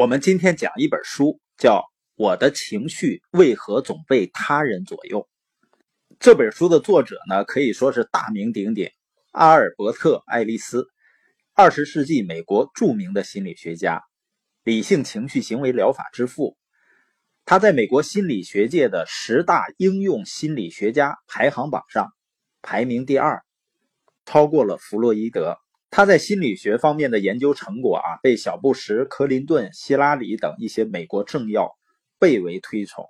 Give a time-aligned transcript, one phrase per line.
[0.00, 1.76] 我们今天讲一本书，叫
[2.14, 5.28] 《我的情绪为何总被他人左右》。
[6.18, 8.90] 这本书的作者呢，可以说是大名鼎鼎，
[9.32, 10.88] 阿尔伯特·爱丽丝，
[11.52, 14.02] 二十世纪美国著名的心理学家，
[14.64, 16.56] 理性情绪行为疗法之父。
[17.44, 22.10] 他在美国心理学界的十大应用心理学家排行榜上
[22.62, 23.44] 排名第二，
[24.24, 25.58] 超过了弗洛伊德。
[25.90, 31.76] 他在心理学方面的研究成果啊，被小布什、克林顿、希拉里等一些美国政要
[32.18, 33.06] 倍为推崇。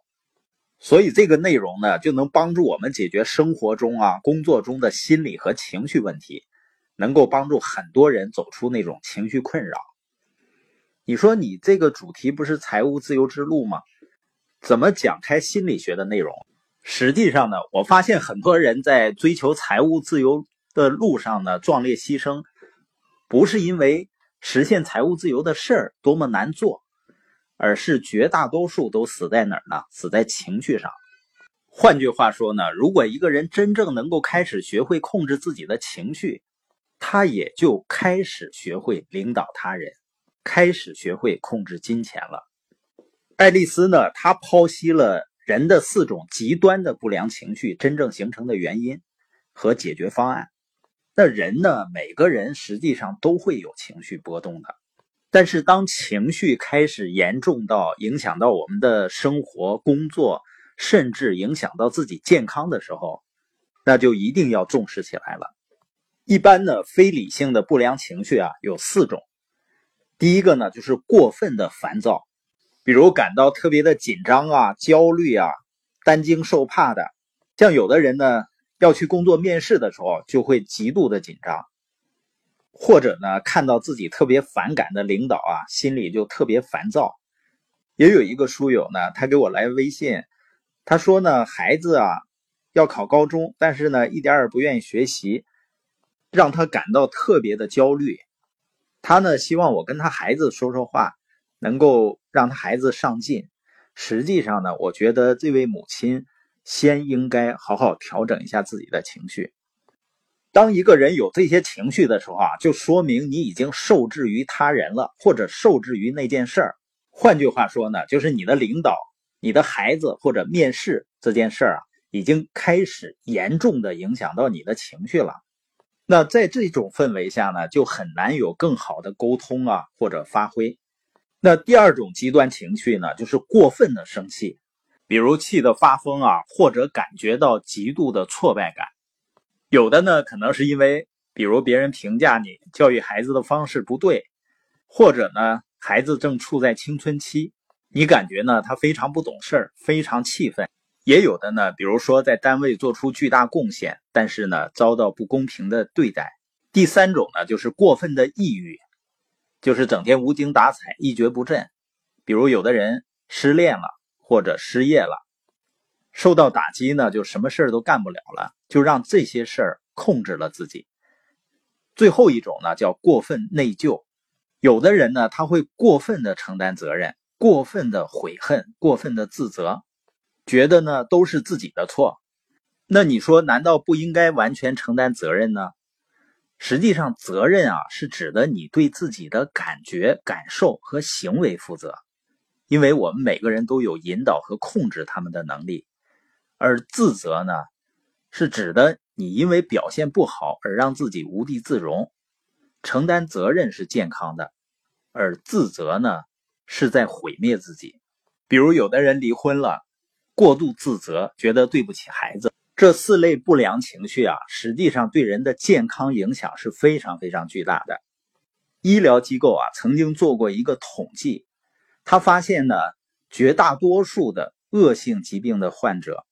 [0.79, 6.45] 所以这个内容呢，就能帮助我们解决生活中啊、工作中的心理和情绪问题，
[6.97, 9.77] 能够帮助很多人走出那种情绪困扰。
[11.05, 13.81] 你说你这个主题不是财务自由之路吗？
[14.63, 16.35] 怎么讲开心理学的内容？
[16.83, 22.43] 实际上呢，我发现很多人在追求财务自由的路上呢，壮烈牺牲。
[23.31, 26.83] 不是因为实现财务自由的事儿多么难做，
[27.57, 29.85] 而是绝大多数都死在哪儿呢？
[29.93, 30.91] 死在情绪上。
[31.69, 36.43] 换句话说呢，如果一个人真正能够开始学会控制自己的情绪，
[36.99, 39.93] 他也就开始学会领导他人，
[40.43, 42.43] 开始学会控制金钱了。
[43.37, 49.01] 爱丽丝呢，她剖析了人的四种极端的不良情绪真正形成的原因
[49.53, 50.49] 和解决方案。
[51.17, 51.87] 那人呢？
[51.93, 54.77] 每个人实际上都会有情绪波动的，
[55.31, 60.41] 但是当情绪开始严重到影响到我们的生活、工作，
[60.79, 63.23] 甚至影响到自己健康的时候，
[63.85, 65.55] 那就一定要重视起来了。
[66.25, 69.21] 一般呢，非理性的不良情绪啊有四种。
[70.17, 72.23] 第一个呢，就是过分的烦躁，
[72.85, 75.49] 比如感到特别的紧张啊、焦虑啊、
[76.05, 77.05] 担惊受怕的，
[77.57, 78.45] 像有的人呢。
[78.81, 81.67] 要去工作面试的时候，就会极度的紧张，
[82.73, 87.15] 或者呢，看到自己特别反感的领导啊，心里就特别烦躁。
[87.97, 90.23] 也有一个书友呢，他给我来微信，
[90.87, 92.09] 他说呢，孩子啊
[92.73, 95.45] 要考高中，但是呢，一点也不愿意学习，
[96.31, 98.17] 让他感到特别的焦虑。
[99.03, 101.13] 他呢，希望我跟他孩子说说话，
[101.59, 103.45] 能够让他孩子上进。
[103.95, 106.25] 实际上呢，我觉得这位母亲。
[106.71, 109.53] 先应该好好调整一下自己的情绪。
[110.53, 116.77] 当一个人有这些情绪的时候啊，就说明你已经受制于他人了，或者受制于那件事儿。
[117.11, 118.97] 换句话说呢，就是你的领导、
[119.41, 121.83] 你的孩子或者面试这件事儿啊，
[122.13, 125.35] 已经开始严重的影响到你的情绪了。
[126.07, 130.79] 那在这种氛围下呢，就很难有更好的沟通啊，或者发挥。
[131.41, 134.61] 那第二种极端情绪呢，就是过分的生气。
[135.11, 138.87] 比如气得发疯啊，或者感觉到极度的挫败感，
[139.69, 144.23] 有的呢可能是因为，比如别人评价你教育孩子的方式不对，
[144.87, 147.53] 或者呢孩子正处在青春期，
[147.89, 150.71] 你感觉呢他非常不懂事儿非常气愤。
[151.03, 156.31] 也有的呢，比如说在单位做出巨大贡献，但是呢遭到不公平的对待。
[156.71, 158.79] 第三种呢就是过分的抑郁，
[159.61, 161.69] 就是整天无精打采、一蹶不振。
[162.25, 164.00] 比如有的人失恋了。
[164.31, 165.27] 或者失业了，
[166.13, 170.87] 受到打击呢，就什么事儿都干不了了，就让这些事儿控制了自己。
[171.97, 174.05] 最后一种呢，叫过分内疚。
[174.61, 179.83] 有的人呢，他会过分的承担责任，过分的悔恨，过分的自责，
[180.47, 182.23] 觉得呢都是自己的错。
[182.87, 185.71] 那你说，难道不应该完全承担责任呢？
[186.57, 191.97] 实际上，责任啊，是指的你对自己的感觉、感受和行为负责。
[192.71, 195.87] 因为我们每个人都有引导和控制他们的能力，
[196.57, 197.53] 而自责呢，
[198.31, 202.13] 是指的你因为表现不好而让自己无地自容。
[202.85, 204.53] 承担责任是健康的，
[205.11, 206.21] 而自责呢，
[206.65, 208.01] 是在毁灭自己。
[208.47, 209.81] 比如有的人离婚了，
[210.37, 218.01] 过度自责，觉得对不起孩子，这四类不良情绪啊，实际上对人的健康影响是非常非常巨大的。
[218.81, 221.47] 医疗机构啊，曾经做过一个统计。
[222.11, 222.75] 他发现呢，
[223.29, 226.27] 绝大多数的恶性疾病的患者，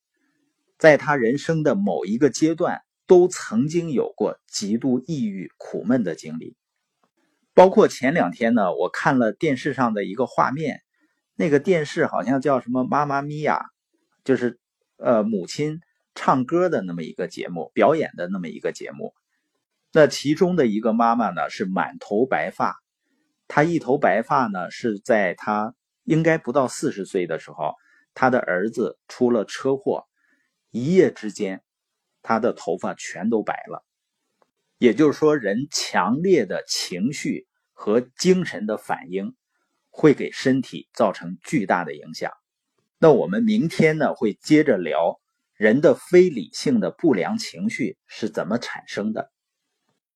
[0.77, 6.57] 在他人生的某一个阶段，都曾经有过极度抑郁、苦闷的经历。
[7.55, 10.83] 包括前两天呢，我看了电视上的一个画面，
[11.37, 13.61] 那个电视好像叫什么《妈妈咪呀》，
[14.25, 14.59] 就是
[14.97, 15.79] 呃母亲
[16.17, 19.15] 唱歌的那么一个节目，表演的那么一个节目。
[19.93, 22.83] 那其中的一个妈妈呢，是满头白发。
[23.49, 25.75] 他一头白发呢，是在他
[26.05, 27.75] 应该不到四十岁的时候，
[28.15, 30.07] 他的儿子出了车祸，
[30.71, 31.63] 一夜之间，
[32.23, 33.85] 他的头发全都白了。
[34.77, 39.35] 也就是说，人强烈的情绪和精神的反应，
[39.91, 42.31] 会给身体造成巨大的影响。
[42.99, 45.21] 那我们明天呢会接着聊
[45.55, 49.33] 人的非理性的不良情绪是怎么产生的。